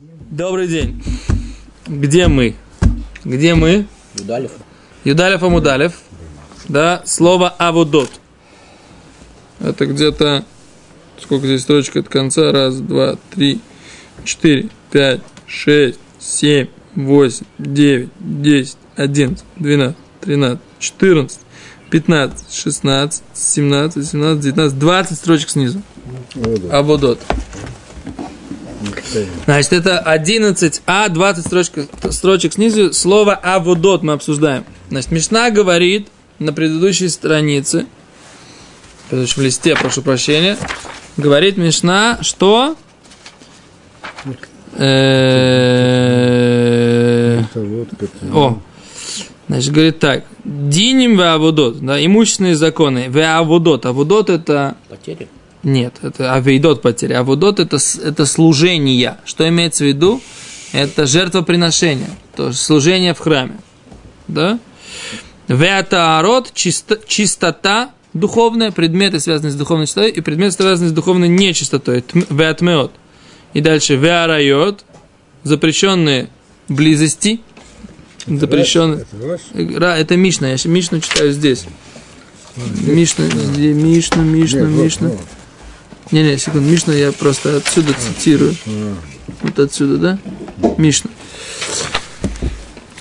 Добрый 0.00 0.68
день. 0.68 1.02
Где 1.88 2.28
мы? 2.28 2.54
Где 3.24 3.56
мы? 3.56 3.88
Юдалев. 4.14 4.52
Юдалев 5.02 5.42
Амудалев. 5.42 5.92
Да, 6.68 7.02
слово 7.04 7.48
аводот. 7.48 8.08
Это 9.58 9.86
где-то... 9.86 10.44
Сколько 11.20 11.48
здесь 11.48 11.62
строчек 11.62 11.96
от 11.96 12.08
конца? 12.08 12.52
Раз, 12.52 12.76
два, 12.76 13.16
три, 13.34 13.60
четыре, 14.22 14.68
пять, 14.92 15.20
шесть, 15.48 15.98
семь, 16.20 16.68
восемь, 16.94 17.46
девять, 17.58 18.10
десять, 18.20 18.78
одиннадцать, 18.94 19.44
двенадцать, 19.56 19.98
тринадцать, 20.20 20.60
четырнадцать, 20.78 21.40
пятнадцать, 21.90 22.54
шестнадцать, 22.54 23.24
семнадцать, 23.34 24.06
семнадцать, 24.06 24.42
девятнадцать, 24.44 24.78
двадцать 24.78 25.18
строчек 25.18 25.48
снизу. 25.48 25.82
Аводот. 26.70 27.20
Значит, 29.44 29.72
это 29.72 30.02
11а, 30.06 31.08
20 31.08 31.46
строчек, 31.46 31.88
строчек 32.10 32.52
снизу. 32.54 32.92
Слово 32.92 33.34
аводот 33.34 34.02
мы 34.02 34.12
обсуждаем. 34.14 34.64
Значит, 34.90 35.10
Мишна 35.10 35.50
говорит 35.50 36.08
на 36.38 36.52
предыдущей 36.52 37.08
странице, 37.08 37.86
в 39.06 39.10
предыдущем 39.10 39.42
листе, 39.42 39.74
прошу 39.74 40.02
прощения, 40.02 40.56
говорит 41.16 41.56
Мишна, 41.56 42.18
что... 42.22 42.76
Э, 44.74 45.08
О, 48.32 48.60
значит, 49.48 49.72
говорит 49.72 49.98
так. 49.98 50.24
Диним 50.44 51.16
ве 51.16 51.24
аводот, 51.24 51.80
да, 51.84 52.04
имущественные 52.04 52.54
законы. 52.54 53.06
Ве 53.08 53.26
аводот. 53.26 53.86
Аводот 53.86 54.30
это... 54.30 54.76
Потери. 54.88 55.28
Нет, 55.62 55.96
это 56.02 56.34
авейдот 56.34 56.82
потеря. 56.82 57.20
Аводот 57.20 57.58
это, 57.60 57.78
это 58.04 58.26
служение. 58.26 59.16
Что 59.24 59.48
имеется 59.48 59.84
в 59.84 59.88
виду? 59.88 60.20
Это 60.72 61.06
жертвоприношение. 61.06 62.10
То 62.36 62.48
есть 62.48 62.60
служение 62.60 63.14
в 63.14 63.18
храме. 63.18 63.58
Да? 64.28 64.58
Веатаарот 65.48 66.52
чисто, 66.54 66.98
чистота 67.06 67.90
духовная, 68.12 68.70
предметы, 68.70 69.18
связанные 69.20 69.52
с 69.52 69.54
духовной 69.56 69.86
чистотой, 69.86 70.10
и 70.10 70.20
предметы, 70.20 70.52
связанные 70.52 70.90
с 70.90 70.92
духовной 70.92 71.28
нечистотой. 71.28 72.00
Тм- 72.00 72.26
Веатмеот. 72.30 72.92
И 73.54 73.60
дальше 73.60 73.96
веарайот, 73.96 74.84
запрещенные 75.42 76.28
близости, 76.68 77.40
запрещенные. 78.26 79.06
Ра- 79.54 79.94
Это 79.96 80.16
Мишна, 80.16 80.50
я 80.50 80.56
Мишну 80.64 81.00
читаю 81.00 81.32
здесь. 81.32 81.64
Мишна, 82.56 83.26
где 83.26 83.72
Мишна, 83.72 84.22
Мишна, 84.22 85.10
Мишна. 86.10 86.22
Не-не, 86.22 86.38
секунду, 86.38 86.70
Мишна 86.70 86.94
я 86.94 87.12
просто 87.12 87.56
отсюда 87.58 87.92
цитирую. 87.94 88.54
Вот 89.42 89.58
отсюда, 89.58 89.98
да? 89.98 90.18
Мишна. 90.76 91.10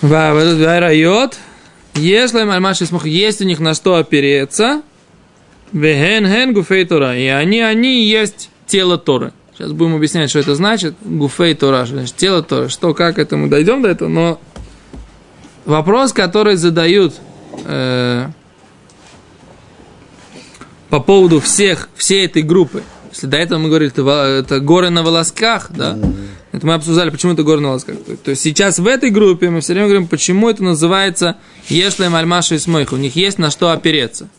Вот 0.01 0.11
этот 0.11 0.59
Вайрайот. 0.59 1.37
Если 1.95 2.43
Мальмаши 2.43 2.85
смог, 2.85 3.05
есть 3.05 3.41
у 3.41 3.43
них 3.43 3.59
на 3.59 3.73
что 3.73 3.95
опереться, 3.95 4.83
Веген 5.73 6.25
ген 6.25 6.53
гуфей 6.53 6.85
Тора. 6.85 7.17
И 7.17 7.25
они, 7.25 7.59
они 7.61 8.05
есть 8.05 8.49
тело 8.67 8.97
Торы. 8.97 9.33
Сейчас 9.53 9.71
будем 9.71 9.95
объяснять, 9.95 10.29
что 10.29 10.39
это 10.39 10.53
значит. 10.53 10.95
Гуфей 11.01 11.55
Тора, 11.55 11.85
значит 11.85 12.15
тело 12.15 12.43
Торы. 12.43 12.69
Что, 12.69 12.93
как 12.93 13.17
это 13.17 13.35
мы 13.37 13.47
дойдем 13.49 13.81
до 13.81 13.89
этого, 13.89 14.09
но 14.09 14.39
вопрос, 15.65 16.13
который 16.13 16.55
задают 16.55 17.15
э, 17.65 18.27
по 20.89 20.99
поводу 20.99 21.39
всех, 21.39 21.89
всей 21.95 22.25
этой 22.25 22.43
группы. 22.43 22.83
Если 23.17 23.25
до 23.25 23.37
этого 23.37 23.57
мы 23.57 23.69
говорили, 23.69 23.91
это, 23.91 24.03
это 24.45 24.59
горы 24.59 24.91
на 24.91 25.01
волосках, 25.01 25.71
да, 25.71 25.97
это 26.51 26.67
мы 26.67 26.75
обсуждали, 26.75 27.09
почему 27.09 27.33
это 27.33 27.41
горы 27.41 27.61
на 27.61 27.69
волосках. 27.69 27.95
То, 28.23 28.29
есть 28.29 28.43
сейчас 28.43 28.77
в 28.77 28.85
этой 28.85 29.09
группе 29.09 29.49
мы 29.49 29.61
все 29.61 29.73
время 29.73 29.87
говорим, 29.87 30.07
почему 30.07 30.47
это 30.51 30.63
называется 30.63 31.37
Ешлем 31.67 32.13
Альмаша 32.13 32.53
и 32.53 32.59
Смойх. 32.59 32.93
У 32.93 32.95
них 32.95 33.15
есть 33.15 33.39
на 33.39 33.49
что 33.49 33.71
опереться. 33.71 34.29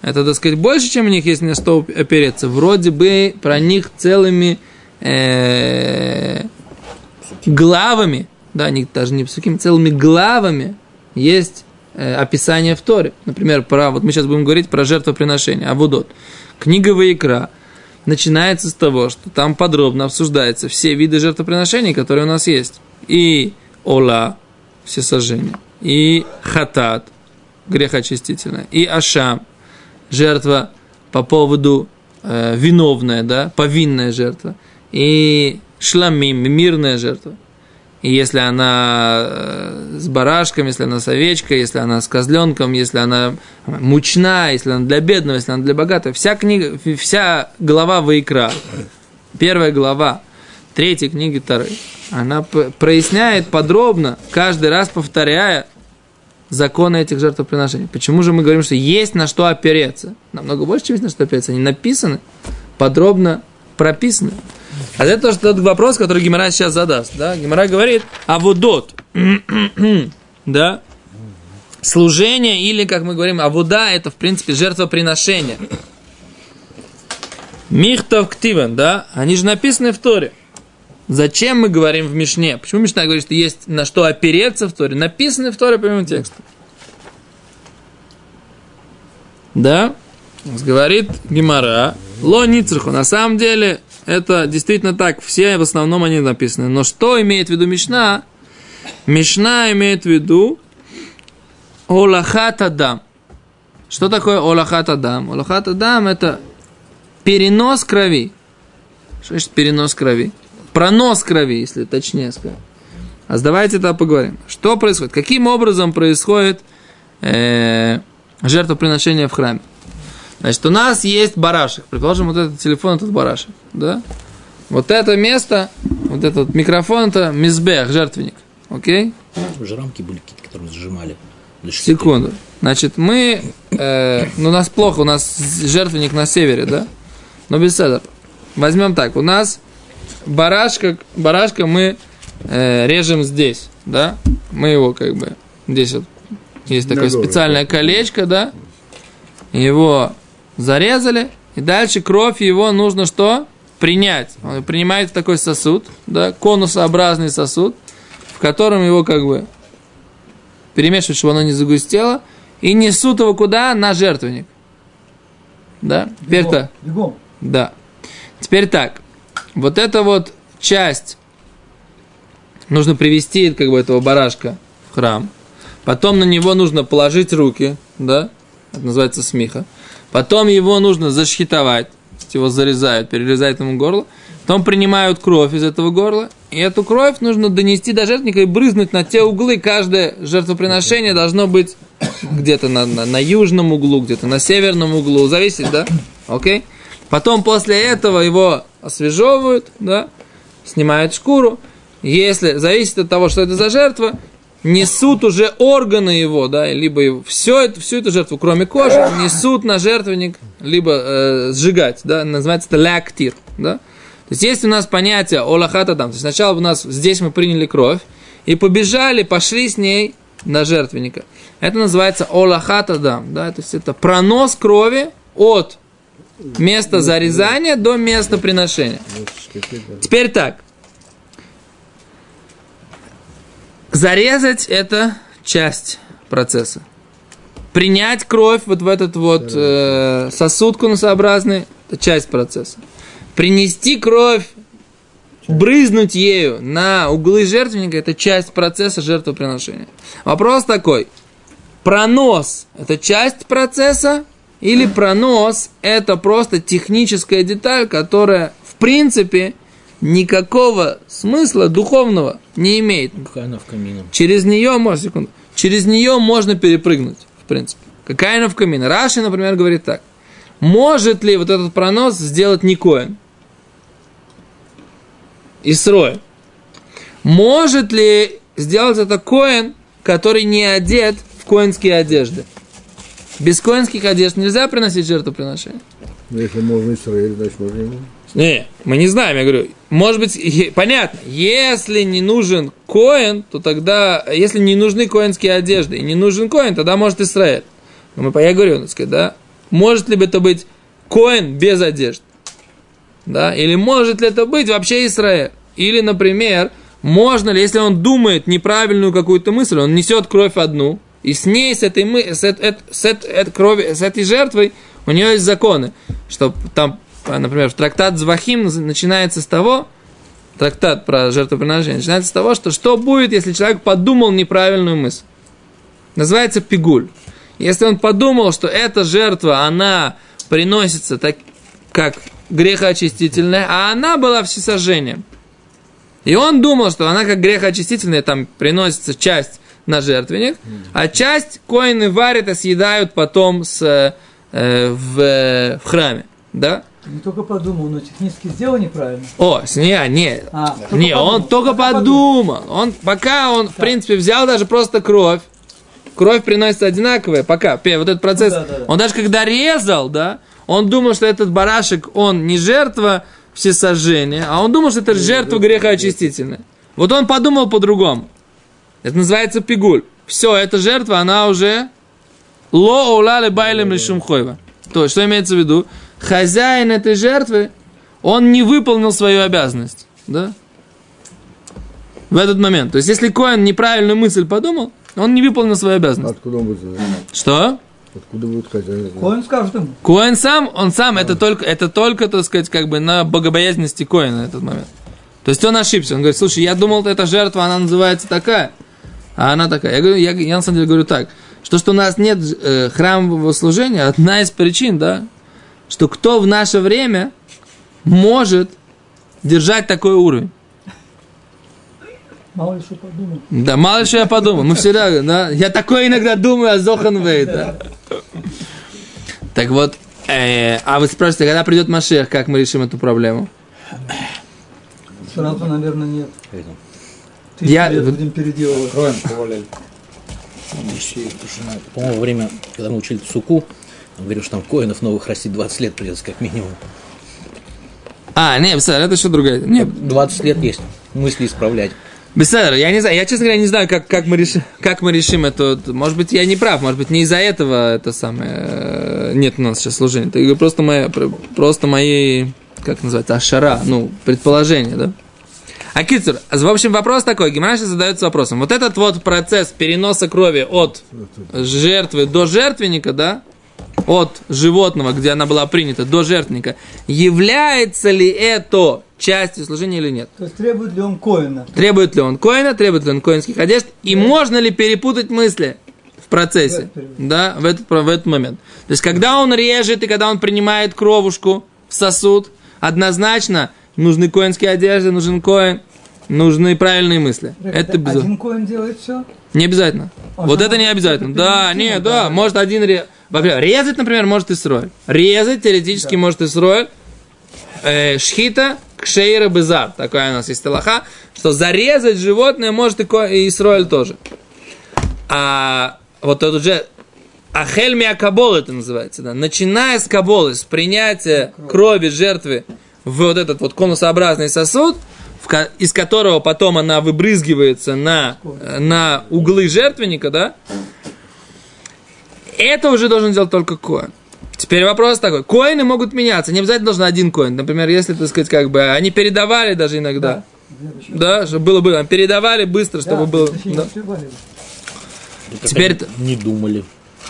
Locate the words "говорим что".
58.42-58.74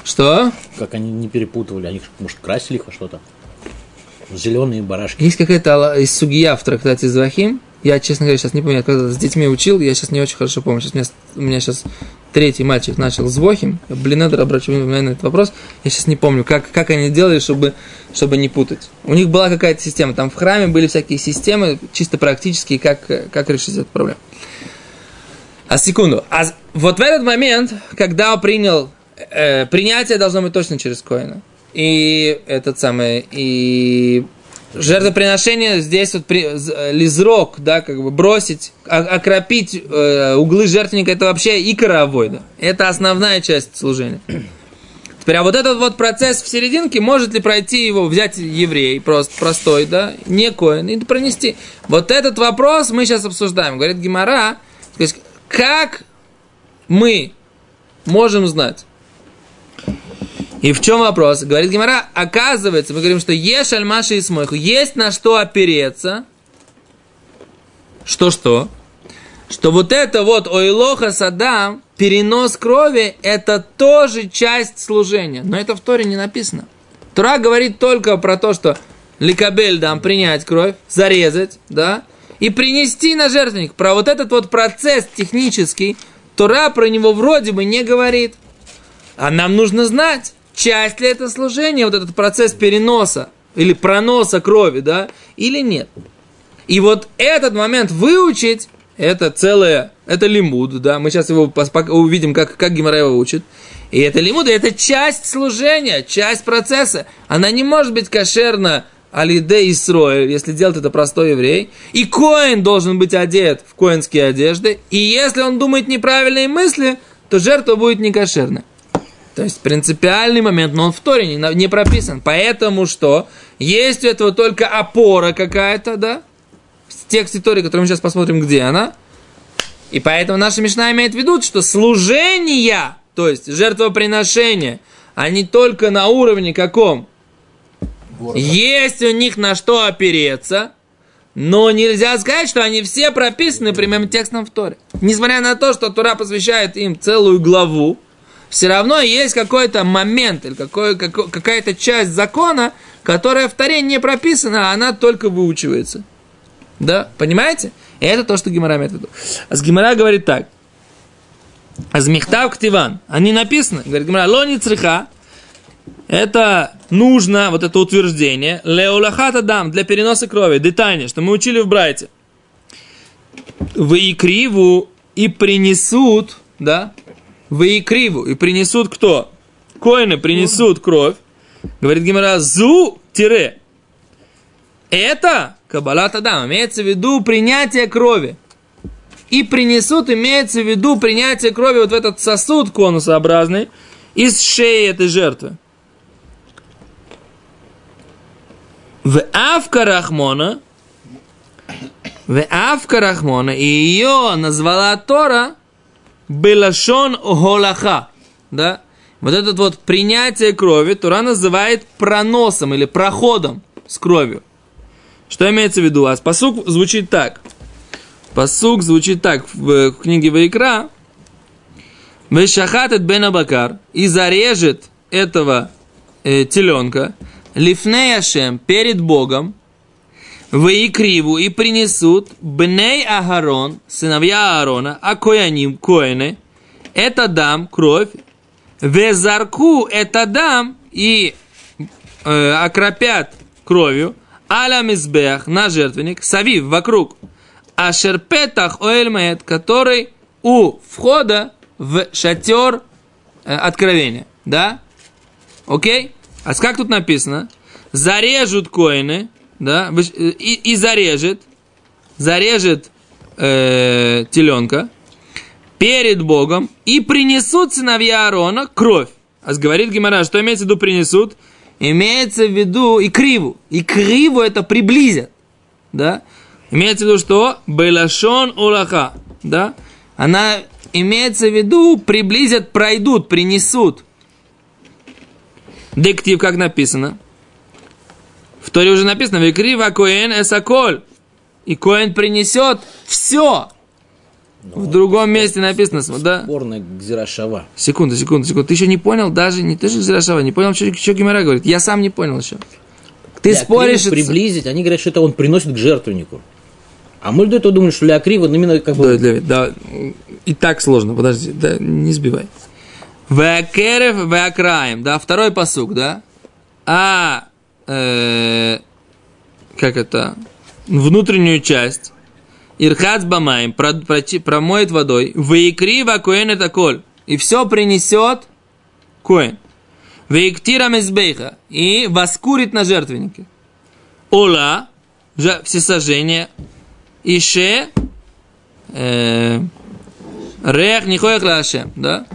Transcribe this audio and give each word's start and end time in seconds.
Что? 0.04 0.50
как 0.78 0.94
они 0.94 1.10
не 1.10 1.28
перепутывали. 1.28 1.86
Они, 1.86 2.00
может, 2.18 2.38
красили 2.40 2.78
их 2.78 2.86
во 2.86 2.92
что-то. 2.92 3.20
Зеленые 4.32 4.82
барашки. 4.82 5.22
Есть 5.22 5.36
какая-то 5.36 5.74
ала- 5.74 5.98
из 5.98 6.16
сугия 6.16 6.56
в 6.56 6.64
трактате 6.64 7.08
Звахим. 7.08 7.60
Я, 7.82 8.00
честно 8.00 8.26
говоря, 8.26 8.38
сейчас 8.38 8.54
не 8.54 8.62
помню, 8.62 8.78
я 8.78 8.82
когда 8.82 9.08
с 9.08 9.16
детьми 9.16 9.46
учил, 9.46 9.78
я 9.80 9.94
сейчас 9.94 10.10
не 10.10 10.20
очень 10.20 10.36
хорошо 10.36 10.62
помню. 10.62 10.80
Сейчас 10.80 10.92
у 10.94 10.96
меня, 10.96 11.06
у 11.36 11.40
меня 11.42 11.60
сейчас 11.60 11.84
третий 12.36 12.64
мальчик 12.64 12.98
начал 12.98 13.28
с 13.28 13.38
Вохим. 13.38 13.78
Блин, 13.88 14.18
надо 14.18 14.42
обращу 14.42 14.70
внимание 14.70 15.00
на 15.00 15.10
этот 15.12 15.22
вопрос. 15.22 15.54
Я 15.84 15.90
сейчас 15.90 16.06
не 16.06 16.16
помню, 16.16 16.44
как, 16.44 16.70
как 16.70 16.90
они 16.90 17.08
делали, 17.08 17.38
чтобы, 17.38 17.72
чтобы 18.12 18.36
не 18.36 18.50
путать. 18.50 18.90
У 19.04 19.14
них 19.14 19.30
была 19.30 19.48
какая-то 19.48 19.80
система. 19.80 20.12
Там 20.12 20.28
в 20.28 20.34
храме 20.34 20.66
были 20.66 20.86
всякие 20.86 21.18
системы, 21.18 21.78
чисто 21.94 22.18
практические, 22.18 22.78
как, 22.78 23.00
как 23.30 23.48
решить 23.48 23.78
эту 23.78 23.86
проблему. 23.86 24.18
А 25.66 25.78
секунду. 25.78 26.24
А 26.28 26.44
вот 26.74 26.98
в 26.98 27.00
этот 27.00 27.22
момент, 27.22 27.72
когда 27.96 28.36
принял, 28.36 28.90
э, 29.30 29.64
принятие 29.64 30.18
должно 30.18 30.42
быть 30.42 30.52
точно 30.52 30.78
через 30.78 31.00
Коина. 31.00 31.40
И 31.72 32.42
этот 32.46 32.78
самый, 32.78 33.26
и 33.30 34.26
жертвоприношение 34.78 35.80
здесь 35.80 36.14
вот 36.14 36.26
при, 36.26 36.44
э, 36.44 36.92
лизрок, 36.92 37.56
да, 37.58 37.80
как 37.80 38.02
бы 38.02 38.10
бросить, 38.10 38.72
окропить 38.84 39.74
э, 39.74 40.34
углы 40.34 40.66
жертвенника, 40.66 41.12
это 41.12 41.26
вообще 41.26 41.60
и 41.60 41.74
каравойда. 41.74 42.42
Это 42.58 42.88
основная 42.88 43.40
часть 43.40 43.76
служения. 43.76 44.20
Теперь, 45.20 45.36
а 45.36 45.42
вот 45.42 45.56
этот 45.56 45.78
вот 45.78 45.96
процесс 45.96 46.40
в 46.40 46.48
серединке, 46.48 47.00
может 47.00 47.34
ли 47.34 47.40
пройти 47.40 47.84
его, 47.84 48.06
взять 48.06 48.38
еврей, 48.38 49.00
просто 49.00 49.34
простой, 49.38 49.84
да, 49.84 50.14
не 50.26 50.52
коин, 50.52 50.88
и 50.88 50.98
пронести? 50.98 51.56
Вот 51.88 52.12
этот 52.12 52.38
вопрос 52.38 52.90
мы 52.90 53.06
сейчас 53.06 53.24
обсуждаем. 53.24 53.76
Говорит 53.76 53.96
Гимара, 53.96 54.58
то 54.96 55.02
есть, 55.02 55.16
как 55.48 56.04
мы 56.86 57.32
можем 58.04 58.46
знать? 58.46 58.85
И 60.62 60.72
в 60.72 60.80
чем 60.80 61.00
вопрос? 61.00 61.42
Говорит 61.42 61.70
Гимара, 61.70 62.06
оказывается, 62.14 62.94
мы 62.94 63.00
говорим, 63.00 63.20
что 63.20 63.32
ешь 63.32 63.72
альмаши 63.72 64.16
и 64.16 64.20
смойху, 64.20 64.54
есть 64.54 64.96
на 64.96 65.12
что 65.12 65.36
опереться. 65.36 66.24
Что-что? 68.04 68.68
Что 69.48 69.70
вот 69.70 69.92
это 69.92 70.22
вот 70.22 70.48
ойлоха 70.48 71.12
садам, 71.12 71.82
перенос 71.96 72.56
крови, 72.56 73.16
это 73.22 73.64
тоже 73.76 74.28
часть 74.28 74.80
служения. 74.80 75.42
Но 75.44 75.56
это 75.56 75.76
в 75.76 75.80
Торе 75.80 76.04
не 76.04 76.16
написано. 76.16 76.66
Тора 77.14 77.38
говорит 77.38 77.78
только 77.78 78.16
про 78.16 78.36
то, 78.36 78.52
что 78.52 78.76
ликабель 79.18 79.78
дам, 79.78 80.00
принять 80.00 80.44
кровь, 80.44 80.74
зарезать, 80.88 81.58
да, 81.68 82.02
и 82.40 82.50
принести 82.50 83.14
на 83.14 83.28
жертвенник. 83.28 83.74
Про 83.74 83.94
вот 83.94 84.08
этот 84.08 84.30
вот 84.30 84.50
процесс 84.50 85.06
технический, 85.14 85.96
Тора 86.34 86.70
про 86.70 86.88
него 86.88 87.12
вроде 87.12 87.52
бы 87.52 87.64
не 87.64 87.82
говорит. 87.82 88.34
А 89.16 89.30
нам 89.30 89.56
нужно 89.56 89.86
знать, 89.86 90.34
часть 90.56 91.00
ли 91.00 91.08
это 91.08 91.28
служения, 91.28 91.84
вот 91.84 91.94
этот 91.94 92.16
процесс 92.16 92.52
переноса 92.52 93.28
или 93.54 93.74
проноса 93.74 94.40
крови, 94.40 94.80
да, 94.80 95.08
или 95.36 95.60
нет. 95.60 95.88
И 96.66 96.80
вот 96.80 97.08
этот 97.18 97.54
момент 97.54 97.92
выучить, 97.92 98.68
это 98.96 99.30
целое, 99.30 99.92
это 100.06 100.26
лимуд, 100.26 100.80
да, 100.80 100.98
мы 100.98 101.10
сейчас 101.10 101.28
его 101.28 101.52
увидим, 101.90 102.34
как, 102.34 102.56
как 102.56 102.72
Гимара 102.72 102.98
его 102.98 103.16
учит. 103.16 103.44
И 103.92 104.00
это 104.00 104.20
лимуд, 104.20 104.48
и 104.48 104.52
это 104.52 104.72
часть 104.72 105.26
служения, 105.26 106.02
часть 106.02 106.44
процесса. 106.44 107.06
Она 107.28 107.50
не 107.50 107.62
может 107.62 107.92
быть 107.92 108.08
кошерна 108.08 108.86
алиде 109.12 109.70
Исроэль, 109.70 110.30
если 110.30 110.52
делает 110.52 110.78
это 110.78 110.90
простой 110.90 111.30
еврей. 111.30 111.70
И 111.92 112.04
коин 112.04 112.62
должен 112.62 112.98
быть 112.98 113.14
одет 113.14 113.62
в 113.66 113.74
коинские 113.74 114.24
одежды. 114.24 114.80
И 114.90 114.96
если 114.96 115.42
он 115.42 115.58
думает 115.58 115.86
неправильные 115.86 116.48
мысли, 116.48 116.98
то 117.28 117.38
жертва 117.38 117.76
будет 117.76 118.00
не 118.00 118.12
кошерна. 118.12 118.64
То 119.36 119.42
есть 119.42 119.60
принципиальный 119.60 120.40
момент, 120.40 120.72
но 120.72 120.86
он 120.86 120.92
в 120.92 121.00
Торе 121.00 121.26
не, 121.26 121.54
не 121.54 121.68
прописан. 121.68 122.22
Поэтому 122.22 122.86
что? 122.86 123.28
Есть 123.58 124.02
у 124.02 124.08
этого 124.08 124.32
только 124.32 124.66
опора 124.66 125.32
какая-то, 125.32 125.98
да? 125.98 126.22
В 126.88 127.06
тексте 127.06 127.40
Тори, 127.42 127.62
который 127.62 127.82
мы 127.82 127.86
сейчас 127.86 128.00
посмотрим, 128.00 128.40
где 128.40 128.62
она. 128.62 128.94
И 129.90 130.00
поэтому 130.00 130.38
наша 130.38 130.62
Мишна 130.62 130.90
имеет 130.92 131.12
в 131.12 131.18
виду, 131.18 131.42
что 131.42 131.60
служения, 131.60 132.96
то 133.14 133.28
есть 133.28 133.46
жертвоприношения, 133.46 134.80
они 135.14 135.44
только 135.44 135.90
на 135.90 136.08
уровне 136.08 136.54
каком? 136.54 137.06
Есть 138.34 139.02
у 139.02 139.10
них 139.10 139.36
на 139.36 139.54
что 139.54 139.84
опереться, 139.84 140.72
но 141.34 141.70
нельзя 141.70 142.16
сказать, 142.18 142.48
что 142.48 142.64
они 142.64 142.80
все 142.80 143.10
прописаны 143.10 143.74
прямым 143.74 144.08
текстом 144.08 144.46
в 144.46 144.50
Торе. 144.50 144.78
Несмотря 145.02 145.42
на 145.42 145.56
то, 145.56 145.74
что 145.74 145.90
Тора 145.90 146.14
посвящает 146.14 146.78
им 146.78 146.98
целую 146.98 147.38
главу, 147.38 147.98
все 148.48 148.68
равно 148.68 149.00
есть 149.00 149.34
какой-то 149.34 149.84
момент 149.84 150.44
или 150.44 150.54
какой, 150.54 150.96
какой- 150.96 151.28
какая-то 151.30 151.74
часть 151.74 152.10
закона, 152.10 152.72
которая 153.02 153.48
в 153.48 153.54
Торе 153.54 153.82
не 153.82 154.00
прописана, 154.00 154.70
а 154.70 154.74
она 154.74 154.92
только 154.92 155.28
выучивается. 155.28 156.02
Да, 156.78 157.08
понимаете? 157.18 157.72
И 158.00 158.06
это 158.06 158.24
то, 158.24 158.36
что 158.36 158.50
Гимара 158.50 158.76
имеет 158.76 158.92
в 158.92 158.94
виду. 158.96 159.08
А 159.48 159.56
с 159.56 159.62
Гимара 159.62 159.94
говорит 159.94 160.24
так. 160.24 160.48
Азмихтав 161.92 162.52
ктиван. 162.54 163.00
Они 163.08 163.32
написаны. 163.32 163.82
Говорит 163.84 164.06
Гимара, 164.06 164.28
лони 164.28 164.56
цриха. 164.58 165.08
Это 166.08 166.72
нужно, 166.90 167.50
вот 167.50 167.62
это 167.62 167.78
утверждение, 167.78 168.60
леулахата 168.64 169.42
дам, 169.42 169.70
для 169.70 169.82
переноса 169.84 170.28
крови, 170.28 170.58
детальнее, 170.58 171.08
что 171.08 171.20
мы 171.20 171.32
учили 171.32 171.60
в 171.60 171.66
Брайте. 171.66 172.08
В 173.74 173.94
икриву 173.94 174.88
и 175.16 175.28
принесут, 175.28 176.36
да, 176.58 176.92
в 177.50 177.62
икриву 177.62 178.24
и 178.24 178.34
принесут 178.34 178.88
кто? 178.88 179.32
Коины 179.80 180.16
принесут 180.16 180.80
кровь. 180.80 181.16
Говорит 181.80 182.04
Гимара, 182.04 182.38
зу 182.38 182.98
тире. 183.12 183.60
Это 184.90 185.56
кабалата 185.68 186.20
дам, 186.20 186.46
имеется 186.46 186.82
в 186.82 186.86
виду 186.86 187.22
принятие 187.22 187.86
крови. 187.86 188.36
И 189.30 189.42
принесут, 189.42 190.08
имеется 190.08 190.62
в 190.62 190.68
виду 190.68 190.98
принятие 190.98 191.50
крови 191.50 191.80
вот 191.80 191.90
в 191.90 191.94
этот 191.94 192.20
сосуд 192.20 192.70
конусообразный 192.70 193.68
из 194.14 194.40
шеи 194.40 194.88
этой 194.88 195.08
жертвы. 195.08 195.56
В 199.02 199.24
Авка 199.32 199.84
Рахмона, 199.84 200.60
в 202.26 202.44
Авка 202.50 203.00
Рахмона, 203.00 203.50
и 203.50 203.64
ее 203.64 204.34
назвала 204.36 204.96
Тора 204.96 205.56
Белашон 206.28 207.16
Голаха. 207.22 208.08
Да? 208.50 208.82
Вот 209.20 209.34
этот 209.34 209.58
вот 209.58 209.78
принятие 209.78 210.52
крови 210.52 210.94
Тора 210.94 211.22
называет 211.22 211.86
проносом 211.98 212.74
или 212.74 212.84
проходом 212.84 213.62
с 213.86 213.98
кровью. 213.98 214.42
Что 215.28 215.48
имеется 215.50 215.80
в 215.80 215.84
виду? 215.84 216.06
А 216.06 216.16
посук 216.16 216.68
звучит 216.68 217.10
так. 217.10 217.40
Посук 218.34 218.82
звучит 218.82 219.22
так 219.22 219.46
в, 219.54 219.90
в 219.90 219.92
книге 219.94 220.30
Вайкра. 220.30 220.90
Вешахатет 222.30 223.02
бен 223.02 223.24
Абакар 223.24 223.78
и 223.92 224.08
зарежет 224.08 224.84
этого 225.10 225.70
э, 226.24 226.44
теленка, 226.44 227.14
лифней 227.54 228.16
Ашем, 228.16 228.58
перед 228.58 229.00
Богом, 229.00 229.54
Выикриву 230.50 231.38
и 231.38 231.48
принесут 231.48 232.30
Бней 232.40 233.04
Агарон, 233.04 233.80
сыновья 233.88 234.60
Аарона, 234.60 234.98
а 235.02 235.16
кояним, 235.16 235.76
коины, 235.76 236.38
это 236.94 237.28
дам, 237.28 237.66
кровь, 237.66 238.10
Везарку 238.80 239.86
это 239.86 240.26
дам 240.26 240.76
и 240.92 241.34
э, 242.24 242.52
окропят 242.52 243.34
кровью, 243.64 244.14
аля 244.50 244.82
мизбех 244.82 245.46
на 245.46 245.70
жертвенник, 245.70 246.22
савив 246.22 246.64
вокруг, 246.64 247.16
а 247.74 247.92
шерпетах 247.92 248.80
оэльмет, 248.80 249.42
который 249.42 250.10
у 250.42 250.78
входа 250.88 251.52
в 251.78 252.06
шатер 252.12 252.82
э, 253.44 253.54
откровения, 253.54 254.26
да? 254.44 254.80
Окей? 255.66 256.12
А 256.44 256.54
как 256.54 256.76
тут 256.76 256.90
написано? 256.90 257.48
Зарежут 257.92 258.68
коины, 258.68 259.28
да, 259.58 259.92
и, 259.96 260.60
и 260.64 260.76
зарежет, 260.76 261.42
зарежет 262.18 262.90
э, 263.36 264.24
теленка 264.30 264.88
перед 265.78 266.22
Богом 266.22 266.70
и 266.84 267.00
принесут 267.00 267.74
сыновья 267.74 268.26
Аарона 268.26 268.66
кровь. 268.66 269.08
А 269.42 269.54
говорит 269.54 269.90
Гимара, 269.90 270.24
что 270.24 270.40
имеется 270.40 270.64
в 270.64 270.68
виду 270.68 270.78
принесут? 270.78 271.36
Имеется 271.78 272.46
в 272.46 272.50
виду 272.50 272.98
и 272.98 273.08
криву. 273.08 273.58
И 273.70 273.82
криву 273.82 274.40
это 274.40 274.62
приблизят. 274.62 275.30
Да? 275.92 276.22
Имеется 276.70 277.04
в 277.04 277.08
виду 277.08 277.18
что? 277.18 277.58
Белашон 277.66 278.58
улаха. 278.58 279.12
Да? 279.42 279.74
Она 280.16 280.56
имеется 280.92 281.48
в 281.48 281.54
виду 281.54 281.98
приблизят, 281.98 282.72
пройдут, 282.72 283.28
принесут. 283.28 284.04
Дектив, 285.94 286.38
как 286.38 286.56
написано? 286.56 287.18
В 288.66 288.70
Торе 288.70 288.90
уже 288.90 289.04
написано, 289.06 289.36
Викрива 289.36 289.90
Коэн 289.90 290.32
Эсаколь. 290.32 291.02
И 291.66 291.76
Коэн 291.76 292.14
принесет 292.14 292.80
все. 293.06 293.68
В 294.74 294.88
другом 294.88 295.30
месте 295.30 295.60
написано, 295.60 296.02
да? 296.18 296.42
Спорная 296.42 296.80
Гзирашава. 296.80 297.66
Секунду, 297.76 298.16
секунду, 298.16 298.44
секунду. 298.44 298.66
Ты 298.66 298.74
еще 298.74 298.88
не 298.88 298.98
понял 298.98 299.30
даже, 299.30 299.62
не 299.62 299.76
ты 299.76 299.88
же 299.88 300.00
Гзирашава, 300.00 300.40
не 300.40 300.50
понял, 300.50 300.74
что, 300.74 300.92
что 300.94 301.12
Гимара 301.12 301.44
говорит. 301.44 301.64
Я 301.64 301.78
сам 301.78 302.00
не 302.00 302.10
понял 302.10 302.36
еще. 302.40 302.56
Ты 303.40 303.50
Для 303.50 303.60
споришь... 303.60 304.10
Приблизить, 304.10 304.66
они 304.66 304.82
говорят, 304.82 304.98
что 304.98 305.10
это 305.10 305.20
он 305.20 305.32
приносит 305.32 305.72
к 305.72 305.76
жертвеннику. 305.76 306.40
А 307.20 307.30
мы 307.30 307.46
до 307.46 307.58
этого 307.58 307.72
думали, 307.72 307.92
что 307.92 308.06
для 308.06 308.16
Акрива, 308.16 308.48
ну, 308.48 308.54
именно 308.56 308.80
как 308.80 308.96
бы... 308.96 309.16
Да, 309.16 309.40
да, 309.40 309.74
и 310.44 310.54
так 310.54 310.80
сложно, 310.80 311.14
подожди, 311.14 311.52
да, 311.52 311.76
не 311.78 312.12
сбивай. 312.12 312.46
Векерев 313.30 314.28
веакраем, 314.28 315.04
да, 315.04 315.20
второй 315.20 315.52
посук, 315.52 315.94
да? 315.94 316.22
А, 316.84 317.44
э, 317.86 318.78
как 319.76 319.96
это, 319.96 320.36
внутреннюю 320.86 321.60
часть, 321.60 322.12
Ирхац 322.78 323.24
бамаем, 323.24 323.72
про, 323.72 323.94
про, 323.94 324.20
промоет 324.44 324.90
водой, 324.90 325.32
выикри 325.34 326.02
вакуэн 326.02 326.50
это 326.50 326.68
коль, 326.68 327.02
и 327.26 327.36
все 327.36 327.66
принесет 327.66 328.46
коэн. 329.22 329.58
Вейктира 330.28 330.88
мезбейха, 330.88 331.56
и 331.70 332.06
воскурит 332.08 332.72
на 332.72 332.84
жертвеннике. 332.84 333.46
Ола, 334.30 334.88
всесожжение, 335.62 336.48
ише, 337.22 337.88
э, 338.88 339.60
рех 340.64 341.06
нихоях 341.06 341.42
лашем, 341.42 341.92
да? 341.94 342.26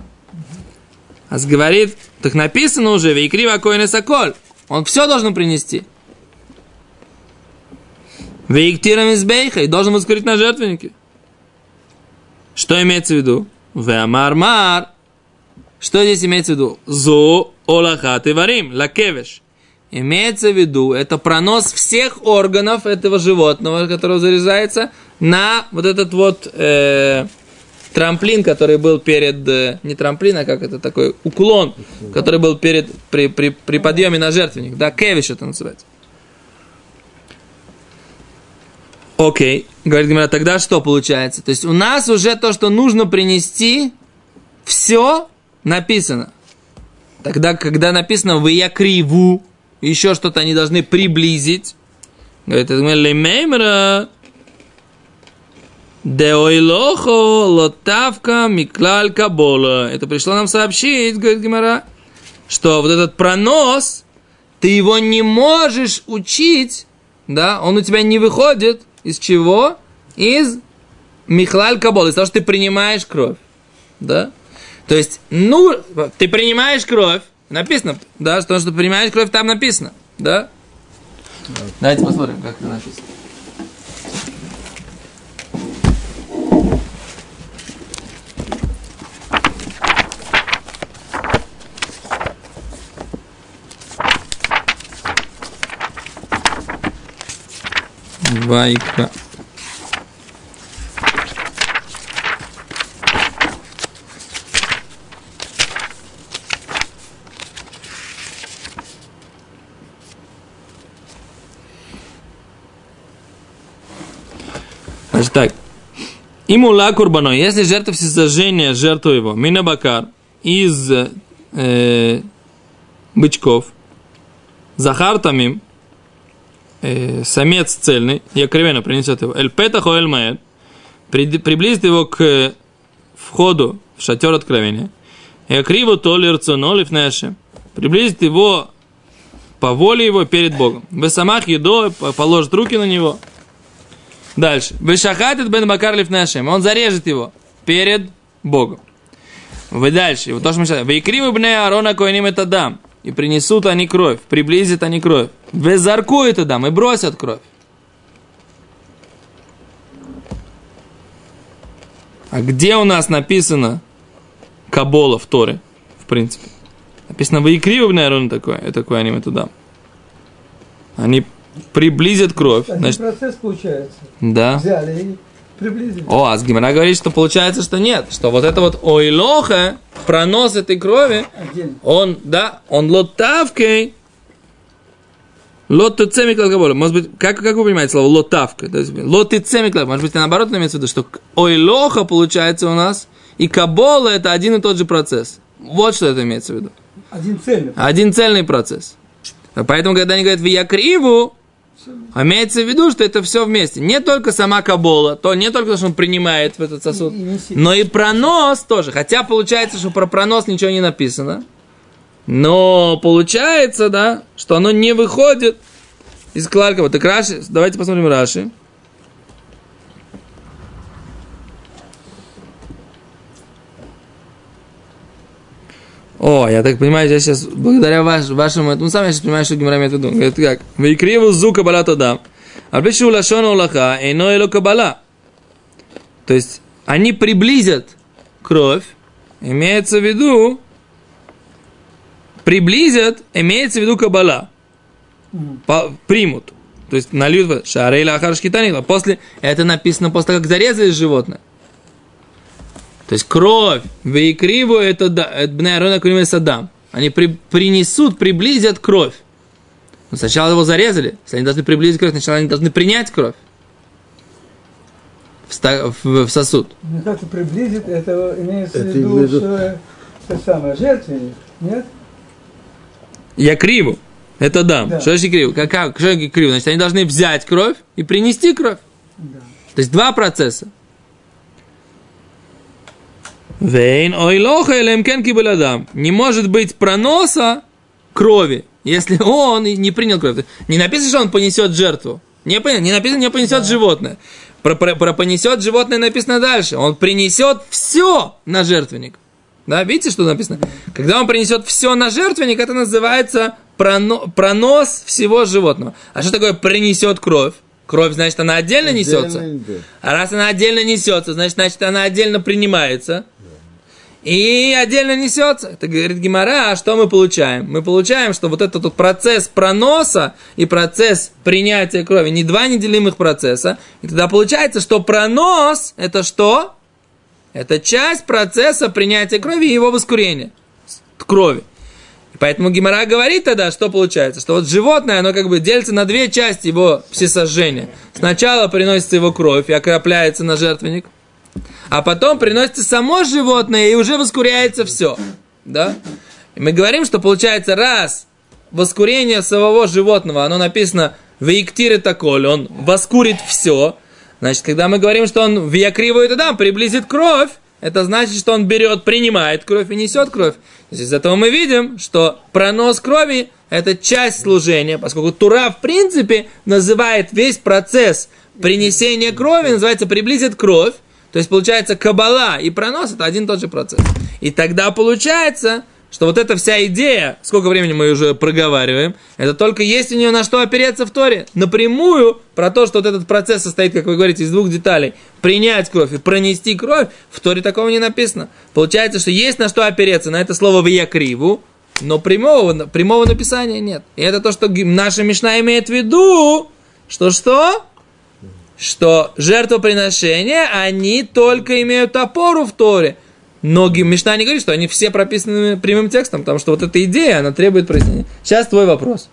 А 1.30 1.38
говорит, 1.40 1.98
так 2.22 2.34
написано 2.34 2.92
уже, 2.92 3.14
вейкри 3.14 3.46
вакуэн 3.46 3.88
соколь, 3.88 4.34
он 4.72 4.86
все 4.86 5.06
должен 5.06 5.34
принести. 5.34 5.84
Вейктирам 8.48 9.10
из 9.10 9.26
бейха 9.26 9.64
и 9.64 9.68
должен 9.68 9.94
воскурить 9.94 10.24
на 10.24 10.38
жертвеннике. 10.38 10.92
Что 12.56 12.82
имеется 12.82 13.14
в 13.14 13.18
виду? 13.18 13.48
Веамар 13.74 14.34
мар. 14.34 14.88
Что 15.78 16.02
здесь 16.04 16.24
имеется 16.24 16.54
в 16.54 16.56
виду? 16.56 16.80
Зо 16.86 17.54
олахат 17.68 18.28
и 18.28 18.32
варим, 18.32 18.74
лакевеш. 18.74 19.42
Имеется 19.92 20.52
в 20.52 20.58
виду, 20.58 20.94
это 20.94 21.18
пронос 21.18 21.74
всех 21.74 22.26
органов 22.26 22.86
этого 22.86 23.20
животного, 23.20 23.88
которого 23.88 24.20
зарезается, 24.20 24.92
на 25.20 25.68
вот 25.74 25.86
этот 25.86 26.14
вот 26.14 26.48
э, 26.54 27.28
трамплин, 27.94 28.44
который 28.44 28.78
был 28.78 29.00
перед, 29.00 29.48
э, 29.48 29.80
не 29.84 29.96
трамплин, 29.96 30.38
а 30.38 30.46
как 30.46 30.64
это 30.64 30.80
такой, 30.80 31.16
уклон, 31.24 31.74
который 32.14 32.40
был 32.40 32.58
перед, 32.58 32.90
при, 33.10 33.28
при, 33.28 33.50
при 33.50 33.78
подъеме 33.80 34.18
на 34.18 34.32
жертвенник, 34.32 34.78
да, 34.78 34.92
кевиш 34.92 35.30
это 35.30 35.46
называется. 35.46 35.86
Окей, 39.18 39.68
говорит 39.86 40.10
Гимара, 40.10 40.28
тогда 40.28 40.58
что 40.58 40.82
получается? 40.82 41.44
То 41.44 41.50
есть 41.50 41.64
у 41.64 41.74
нас 41.74 42.10
уже 42.10 42.36
то, 42.36 42.54
что 42.54 42.70
нужно 42.70 43.06
принести, 43.06 43.94
все 44.64 45.30
написано. 45.64 46.34
Тогда, 47.22 47.54
когда 47.54 47.92
написано 47.92 48.38
в 48.38 48.48
якриву, 48.48 49.44
еще 49.80 50.16
что-то 50.16 50.40
они 50.40 50.56
должны 50.56 50.82
приблизить, 50.82 51.76
говорит, 52.48 52.72
лемеймра, 52.72 54.10
деойлохо 56.04 57.10
лотавка 57.10 58.48
миклаль 58.48 59.12
кабола. 59.12 59.90
Это 59.92 60.08
пришло 60.08 60.34
нам 60.34 60.48
сообщить, 60.48 61.18
говорит 61.18 61.42
Гимара, 61.42 61.84
что 62.48 62.82
вот 62.82 62.92
этот 62.92 63.16
пронос, 63.16 64.04
ты 64.60 64.70
его 64.70 65.00
не 65.00 65.22
можешь 65.22 66.04
учить, 66.08 66.88
да, 67.28 67.62
он 67.62 67.78
у 67.78 67.82
тебя 67.82 68.02
не 68.02 68.20
выходит, 68.20 68.82
из 69.04 69.20
чего? 69.20 69.78
Из 70.16 70.60
Михлаль 71.28 71.80
Кабол, 71.80 72.08
из 72.08 72.16
того, 72.16 72.26
что 72.26 72.40
ты 72.40 72.46
принимаешь 72.46 73.06
кровь. 73.06 73.38
Да? 74.00 74.32
То 74.88 74.96
есть, 74.96 75.22
ну, 75.30 75.76
ты 76.18 76.28
принимаешь 76.28 76.86
кровь, 76.86 77.22
написано, 77.50 77.98
да, 78.20 78.42
что, 78.42 78.60
что 78.60 78.72
принимаешь 78.72 79.12
кровь, 79.12 79.30
там 79.30 79.48
написано, 79.48 79.94
да? 80.18 80.50
Давайте 81.80 82.04
посмотрим, 82.04 82.42
как 82.42 82.56
это 82.60 82.68
написано. 82.68 83.06
Вайка. 98.32 99.12
Значит 115.12 115.34
так. 115.34 115.54
Имула 116.48 116.92
курбано, 116.94 117.30
если 117.30 117.64
жертва 117.64 117.94
всесожжения, 117.94 118.74
жертву 118.74 119.12
его, 119.12 119.34
минабакар, 119.34 120.08
из 120.42 120.90
э, 121.52 122.22
бычков, 123.14 123.66
захартамим, 124.78 125.62
э, 126.82 127.24
самец 127.24 127.74
цельный, 127.76 128.22
и 128.34 128.42
окровенно 128.42 128.82
принесет 128.82 129.22
его, 129.22 129.34
эль 129.36 129.50
петах 129.50 129.88
эль 129.88 130.08
маэль, 130.08 130.40
приблизит 131.10 131.84
его 131.84 132.06
к 132.06 132.54
входу 133.16 133.80
в 133.98 134.02
шатер 134.02 134.34
откровения, 134.34 134.90
и 135.48 135.56
акриву 135.56 135.98
то 135.98 136.18
лирцуно 136.18 136.74
лифнешем, 136.74 137.36
приблизит 137.76 138.22
его 138.22 138.72
по 139.60 139.74
воле 139.74 140.06
его 140.06 140.26
перед 140.26 140.58
Богом. 140.58 140.84
В 140.90 141.08
самах 141.10 141.48
едо 141.48 141.92
положит 141.92 142.54
руки 142.54 142.78
на 142.78 142.86
него. 142.86 143.20
Дальше. 144.36 144.76
Вышахатит 144.80 145.50
бен 145.50 145.68
бакар 145.68 145.96
лифнешем, 145.96 146.48
он 146.48 146.62
зарежет 146.62 147.06
его 147.06 147.32
перед 147.66 148.10
Богом. 148.44 148.80
Вы 149.70 149.92
дальше. 149.92 150.34
Вот 150.34 150.44
то, 150.44 150.52
что 150.52 150.60
мы 150.60 150.66
сейчас. 150.66 150.86
Вейкриму 150.86 151.32
бне 151.32 151.58
Аарона 151.58 151.94
коиним 151.94 152.26
это 152.26 152.46
дам 152.46 152.80
и 153.04 153.12
принесут 153.12 153.66
они 153.66 153.88
кровь, 153.88 154.20
приблизят 154.30 154.84
они 154.84 155.00
кровь. 155.00 155.30
Везарку 155.54 156.24
это 156.24 156.46
дам, 156.46 156.66
и 156.66 156.70
бросят 156.70 157.16
кровь. 157.16 157.40
А 162.30 162.42
где 162.42 162.78
у 162.78 162.86
нас 162.86 163.10
написано 163.10 163.82
Кабола 164.70 165.20
в 165.20 165.26
Торе, 165.26 165.60
в 166.00 166.06
принципе? 166.06 166.48
Написано 167.10 167.42
Ваикриву, 167.42 167.92
наверное, 167.92 168.30
такое, 168.30 168.72
такое 168.72 169.04
это 169.18 169.32
дам. 169.32 169.50
Они 170.96 171.26
приблизят 171.74 172.32
кровь. 172.32 172.70
Один 172.70 172.80
Значит, 172.80 173.00
процесс 173.00 173.36
получается. 173.36 173.98
да. 174.22 174.58
Взяли 174.58 175.02
и 175.02 175.18
приблизить. 175.60 176.06
О, 176.08 176.26
а 176.26 176.38
с 176.38 176.44
Гимара 176.44 176.72
говорит, 176.72 176.96
что 176.96 177.12
получается, 177.12 177.62
что 177.64 177.80
нет. 177.80 178.06
Что 178.12 178.32
вот 178.32 178.46
это 178.46 178.62
вот 178.62 178.80
ойлоха, 178.82 179.78
пронос 180.08 180.56
этой 180.56 180.78
крови, 180.80 181.26
Отдельно. 181.36 181.74
он, 181.84 182.18
да, 182.24 182.62
он 182.70 182.90
лотавкой, 182.90 183.94
лотцемик 185.72 186.40
алкоголя. 186.40 186.74
Может 186.74 186.94
быть, 186.94 187.10
как, 187.18 187.38
как 187.38 187.56
вы 187.56 187.64
понимаете 187.64 187.92
слово 187.92 188.08
лотавка? 188.08 188.70
То 188.70 188.78
есть, 188.80 188.92
лотцемик 188.96 189.74
Может 189.76 190.04
быть, 190.04 190.14
наоборот 190.14 190.50
имеется 190.50 190.78
в 190.78 190.82
виду, 190.82 190.88
что 190.88 191.06
ойлоха 191.36 192.04
получается 192.04 192.70
у 192.70 192.74
нас, 192.74 193.08
и 193.38 193.48
кабола 193.48 194.10
это 194.10 194.32
один 194.32 194.56
и 194.56 194.62
тот 194.62 194.78
же 194.78 194.86
процесс. 194.86 195.40
Вот 195.60 195.96
что 195.96 196.08
это 196.08 196.24
имеется 196.24 196.54
в 196.54 196.56
виду. 196.58 196.70
Один 197.10 197.40
цельный. 197.40 197.74
Один 197.76 198.14
цельный 198.14 198.44
процесс. 198.44 198.96
Поэтому, 199.54 199.96
когда 199.96 200.16
они 200.16 200.24
говорят 200.24 200.42
в 200.42 200.46
якриву, 200.46 201.36
имеется 202.16 202.62
в 202.62 202.68
виду, 202.68 202.92
что 202.92 203.04
это 203.04 203.22
все 203.22 203.46
вместе. 203.46 203.80
Не 203.80 204.00
только 204.00 204.32
сама 204.32 204.62
кабола, 204.62 205.16
то 205.16 205.34
не 205.34 205.50
только 205.50 205.72
то, 205.72 205.78
что 205.78 205.88
он 205.88 205.94
принимает 205.94 206.58
в 206.58 206.62
этот 206.62 206.84
сосуд, 206.84 207.14
И- 207.14 207.54
и 207.54 207.56
но 207.56 207.74
и 207.74 207.84
пронос 207.84 208.60
тоже. 208.60 208.92
Хотя 208.92 209.24
получается, 209.24 209.78
что 209.78 209.92
про 209.92 210.08
пронос 210.08 210.48
ничего 210.48 210.72
не 210.72 210.82
написано. 210.82 211.44
Но 212.28 212.98
получается, 212.98 213.90
да, 213.90 214.24
что 214.36 214.56
оно 214.56 214.72
не 214.72 214.94
выходит 214.94 215.58
из 216.34 216.48
Кларкова. 216.48 216.90
Так 216.90 217.04
Раши, 217.04 217.44
давайте 217.50 217.78
посмотрим 217.78 218.08
Раши. 218.08 218.52
О, 226.20 226.48
я 226.48 226.62
так 226.62 226.78
понимаю, 226.78 227.10
я 227.10 227.20
сейчас, 227.20 227.46
благодаря 227.46 228.04
ваш, 228.04 228.30
вашему 228.30 228.70
этому 228.70 228.92
самому, 228.92 229.08
я 229.08 229.14
сейчас 229.14 229.24
понимаю, 229.24 229.44
что 229.44 229.56
Гимара 229.56 229.78
имеет 229.78 229.92
в 229.92 229.96
виду. 229.98 230.32
Как? 230.36 230.62
Вейкриву 230.78 231.32
зу 231.32 231.52
кабала 231.52 231.84
туда. 231.84 232.20
Альбишу 232.70 233.10
лашона 233.10 233.50
улаха, 233.50 233.98
эйно 234.00 234.30
эло 234.30 234.48
кабала. 234.48 235.00
То 236.28 236.36
есть, 236.36 236.62
они 236.86 237.12
приблизят 237.12 237.90
кровь, 238.44 238.84
имеется 239.42 240.00
в 240.00 240.04
виду, 240.04 240.62
приблизят, 242.44 243.22
имеется 243.34 243.80
в 243.80 243.82
виду 243.84 243.98
кабала. 243.98 244.50
По- 245.66 245.94
примут. 246.08 246.52
То 246.90 246.98
есть, 246.98 247.14
нальют 247.14 247.66
в 247.66 247.68
шарейла 247.68 248.16
ахаршкитанила. 248.16 248.82
После, 248.82 249.20
это 249.42 249.64
написано 249.64 250.12
после 250.12 250.28
того, 250.28 250.40
как 250.40 250.48
зарезали 250.48 250.90
животное. 250.90 251.40
То 253.08 253.14
есть 253.14 253.26
кровь, 253.28 253.82
вейкриву 254.04 254.76
это 254.76 255.10
да, 255.10 255.24
это 255.26 256.00
курим 256.02 256.26
садам. 256.26 256.70
Они 256.92 257.10
при- 257.10 257.38
принесут, 257.50 258.18
приблизят 258.18 258.80
кровь. 258.80 259.14
Но 260.12 260.18
сначала 260.18 260.52
его 260.52 260.64
зарезали. 260.66 261.18
Если 261.26 261.38
они 261.38 261.46
должны 261.46 261.64
приблизить 261.64 262.00
кровь, 262.00 262.12
сначала 262.12 262.38
они 262.38 262.48
должны 262.50 262.70
принять 262.72 263.12
кровь 263.12 263.36
в, 265.48 265.54
ста- 265.54 265.88
в- 265.90 266.26
в 266.26 266.30
сосуд. 266.30 266.68
Мне 266.82 267.02
кажется, 267.02 267.26
приблизит, 267.26 267.88
это 267.88 268.36
имеется 268.38 268.80
в 268.80 268.82
Это 268.82 268.98
виду, 268.98 269.10
имеет 269.18 269.30
в 269.30 269.34
виду- 269.34 269.46
что 269.46 269.80
это 270.30 270.44
самое, 270.46 270.76
жертвенник, 270.76 271.34
нет? 271.62 271.86
Я 273.38 273.56
криву. 273.56 273.98
Это 274.40 274.64
дам. 274.64 274.90
Да. 274.90 275.00
Что 275.00 275.12
значит 275.12 275.32
криву? 275.32 275.54
Как, 275.54 275.70
как, 275.70 276.00
что 276.00 276.14
значит 276.14 276.34
криву? 276.34 276.50
Значит, 276.50 276.68
они 276.68 276.78
должны 276.78 277.06
взять 277.06 277.46
кровь 277.46 277.78
и 277.96 278.04
принести 278.04 278.54
кровь. 278.54 278.80
Да. 279.18 279.40
То 279.76 279.80
есть 279.80 279.92
два 279.92 280.12
процесса. 280.12 280.68
Вейн 283.60 284.16
ойлоха 284.16 284.74
или 284.74 285.04
кен 285.04 285.24
кибеладам. 285.24 285.88
Не 285.94 286.12
может 286.12 286.50
быть 286.50 286.76
проноса 286.76 287.62
крови, 288.14 288.66
если 288.84 289.22
он 289.22 289.64
не 289.64 289.92
принял 289.92 290.20
кровь. 290.20 290.44
Не 290.68 290.80
написано, 290.80 291.10
что 291.10 291.22
он 291.22 291.32
понесет 291.32 291.74
жертву. 291.74 292.20
Не, 292.44 292.60
не 292.80 292.92
написано, 292.92 293.20
не 293.20 293.30
понесет 293.30 293.66
животное. 293.66 294.18
Про, 294.64 294.76
про, 294.76 294.96
про 294.96 295.14
понесет 295.14 295.62
животное 295.62 296.00
написано 296.00 296.40
дальше. 296.40 296.78
Он 296.78 296.96
принесет 296.96 297.62
все 297.70 298.36
на 298.46 298.64
жертвенник. 298.64 299.16
Да, 299.72 299.86
видите, 299.86 300.12
что 300.12 300.24
написано? 300.24 300.60
Когда 300.94 301.18
он 301.18 301.28
принесет 301.28 301.66
все 301.66 301.96
на 301.96 302.10
жертвенник, 302.10 302.60
это 302.60 302.74
называется 302.74 303.56
проно- 303.78 304.30
пронос 304.30 305.02
всего 305.06 305.46
животного. 305.46 305.94
А 306.14 306.22
что 306.22 306.34
такое 306.34 306.52
принесет 306.52 307.22
кровь? 307.22 307.54
Кровь, 307.86 308.12
значит, 308.12 308.38
она 308.42 308.58
отдельно 308.58 308.90
несется. 308.92 309.40
А 310.02 310.12
раз 310.12 310.34
она 310.34 310.50
отдельно 310.50 310.84
несется, 310.84 311.32
значит, 311.32 311.54
значит, 311.54 311.82
она 311.84 312.04
отдельно 312.04 312.42
принимается. 312.42 313.24
И 314.24 314.78
отдельно 314.78 315.16
несется. 315.16 315.70
Это 315.70 315.88
говорит 315.88 316.18
Гимара, 316.18 316.72
а 316.72 316.76
что 316.76 316.98
мы 316.98 317.08
получаем? 317.08 317.72
Мы 317.72 317.82
получаем, 317.82 318.34
что 318.34 318.50
вот 318.50 318.62
этот 318.62 318.84
вот 318.84 318.96
процесс 318.96 319.48
проноса 319.48 320.34
и 320.58 320.66
процесс 320.66 321.32
принятия 321.46 322.04
крови 322.04 322.30
не 322.30 322.44
два 322.44 322.68
неделимых 322.68 323.16
процесса. 323.16 323.78
И 324.02 324.08
тогда 324.10 324.28
получается, 324.28 324.82
что 324.82 325.00
пронос 325.00 325.94
это 325.96 326.24
что? 326.24 326.76
Это 327.54 327.80
часть 327.80 328.26
процесса 328.26 328.90
принятия 328.90 329.40
крови 329.40 329.70
и 329.70 329.74
его 329.74 329.92
воскурения. 329.92 330.52
Крови. 331.18 331.64
Поэтому 332.40 332.72
Гимара 332.72 333.06
говорит 333.06 333.44
тогда, 333.44 333.72
что 333.72 333.90
получается, 333.90 334.42
что 334.42 334.54
вот 334.54 334.68
животное, 334.68 335.20
оно 335.20 335.34
как 335.34 335.48
бы 335.48 335.60
делится 335.60 335.94
на 335.94 336.06
две 336.06 336.30
части 336.30 336.68
его 336.68 337.04
всесожжения. 337.12 337.90
Сначала 338.14 338.68
приносится 338.68 339.18
его 339.18 339.32
кровь 339.32 339.70
и 339.70 339.74
окропляется 339.74 340.44
на 340.44 340.58
жертвенник, 340.58 341.06
а 341.90 342.02
потом 342.02 342.40
приносится 342.40 342.84
само 342.84 343.26
животное 343.26 343.90
и 343.90 343.96
уже 343.96 344.18
воскуряется 344.18 344.86
все. 344.86 345.18
Да? 345.66 345.96
И 346.56 346.62
мы 346.62 346.72
говорим, 346.72 347.06
что 347.06 347.20
получается 347.20 347.76
раз 347.76 348.26
воскурение 348.72 349.42
самого 349.42 349.88
животного, 349.88 350.46
оно 350.46 350.58
написано 350.58 351.16
в 351.40 351.50
Иктире 351.50 351.98
таколь, 351.98 352.48
он 352.48 352.68
воскурит 352.70 353.38
все. 353.48 353.98
Значит, 354.42 354.64
когда 354.64 354.88
мы 354.88 354.98
говорим, 354.98 355.28
что 355.28 355.42
он 355.42 355.70
в 355.70 355.74
Якриву 355.74 356.20
это 356.20 356.36
дам, 356.36 356.58
приблизит 356.58 357.06
кровь, 357.06 357.52
это 357.80 358.04
значит, 358.04 358.38
что 358.38 358.54
он 358.54 358.66
берет, 358.66 359.04
принимает 359.04 359.64
кровь 359.64 359.90
и 359.92 359.96
несет 359.96 360.32
кровь. 360.32 360.56
Из 360.90 361.14
этого 361.14 361.36
мы 361.36 361.52
видим, 361.52 362.00
что 362.00 362.40
пронос 362.52 363.00
крови– 363.00 363.50
это 363.70 363.96
часть 363.96 364.42
служения, 364.42 364.98
поскольку 364.98 365.32
Тура, 365.32 365.70
в 365.70 365.80
принципе, 365.80 366.48
называет 366.66 367.30
весь 367.32 367.60
процесс 367.60 368.30
принесения 368.60 369.32
крови, 369.32 369.70
называется 369.70 370.08
приблизит 370.08 370.56
кровь, 370.56 370.96
то 371.32 371.38
есть 371.38 371.48
получается 371.48 371.96
кабала 371.96 372.58
и 372.58 372.72
пронос– 372.72 373.14
это 373.14 373.26
один 373.26 373.44
и 373.44 373.48
тот 373.48 373.60
же 373.60 373.68
процесс. 373.68 374.02
И 374.42 374.50
тогда 374.50 374.90
получается, 374.90 375.84
что 376.12 376.26
вот 376.26 376.38
эта 376.38 376.58
вся 376.58 376.86
идея, 376.86 377.38
сколько 377.42 377.70
времени 377.70 377.94
мы 377.94 378.12
уже 378.12 378.36
проговариваем, 378.36 379.16
это 379.38 379.54
только 379.54 379.82
есть 379.82 380.12
у 380.12 380.16
нее 380.16 380.32
на 380.32 380.44
что 380.44 380.62
опереться 380.62 381.06
в 381.06 381.12
Торе. 381.12 381.48
Напрямую 381.54 382.42
про 382.54 382.70
то, 382.70 382.86
что 382.86 383.00
вот 383.00 383.08
этот 383.08 383.26
процесс 383.28 383.64
состоит, 383.64 383.94
как 383.94 384.06
вы 384.06 384.16
говорите, 384.16 384.44
из 384.44 384.52
двух 384.52 384.70
деталей. 384.70 385.14
Принять 385.42 385.90
кровь 385.90 386.12
и 386.14 386.18
пронести 386.18 386.76
кровь, 386.76 387.08
в 387.32 387.40
Торе 387.40 387.62
такого 387.62 387.88
не 387.88 388.00
написано. 388.00 388.50
Получается, 388.74 389.20
что 389.20 389.32
есть 389.32 389.58
на 389.58 389.70
что 389.70 389.88
опереться, 389.88 390.32
на 390.32 390.42
это 390.42 390.54
слово 390.54 390.82
в 390.82 390.86
якриву, 390.86 391.64
но 392.02 392.20
прямого, 392.20 392.88
прямого 392.88 393.26
написания 393.26 393.80
нет. 393.80 394.04
И 394.18 394.22
это 394.22 394.42
то, 394.42 394.52
что 394.52 394.68
наша 394.70 395.24
Мишна 395.24 395.62
имеет 395.62 395.88
в 395.88 395.94
виду, 395.94 396.70
что 397.08 397.32
что? 397.32 397.86
Что 398.78 399.32
жертвоприношения, 399.38 400.68
они 400.74 401.24
только 401.24 401.82
имеют 401.84 402.16
опору 402.18 402.66
в 402.66 402.74
Торе. 402.74 403.16
Но 403.62 403.90
Ги- 403.90 404.04
Мишна 404.04 404.36
не 404.38 404.44
говорит, 404.44 404.62
что 404.62 404.72
они 404.72 404.88
все 404.88 405.12
прописаны 405.12 405.78
прямым 405.78 406.10
текстом, 406.10 406.42
потому 406.42 406.60
что 406.60 406.72
вот 406.72 406.82
эта 406.82 407.04
идея, 407.04 407.40
она 407.40 407.52
требует 407.52 407.88
прояснения. 407.88 408.26
Сейчас 408.44 408.68
твой 408.68 408.86
вопрос. 408.86 409.30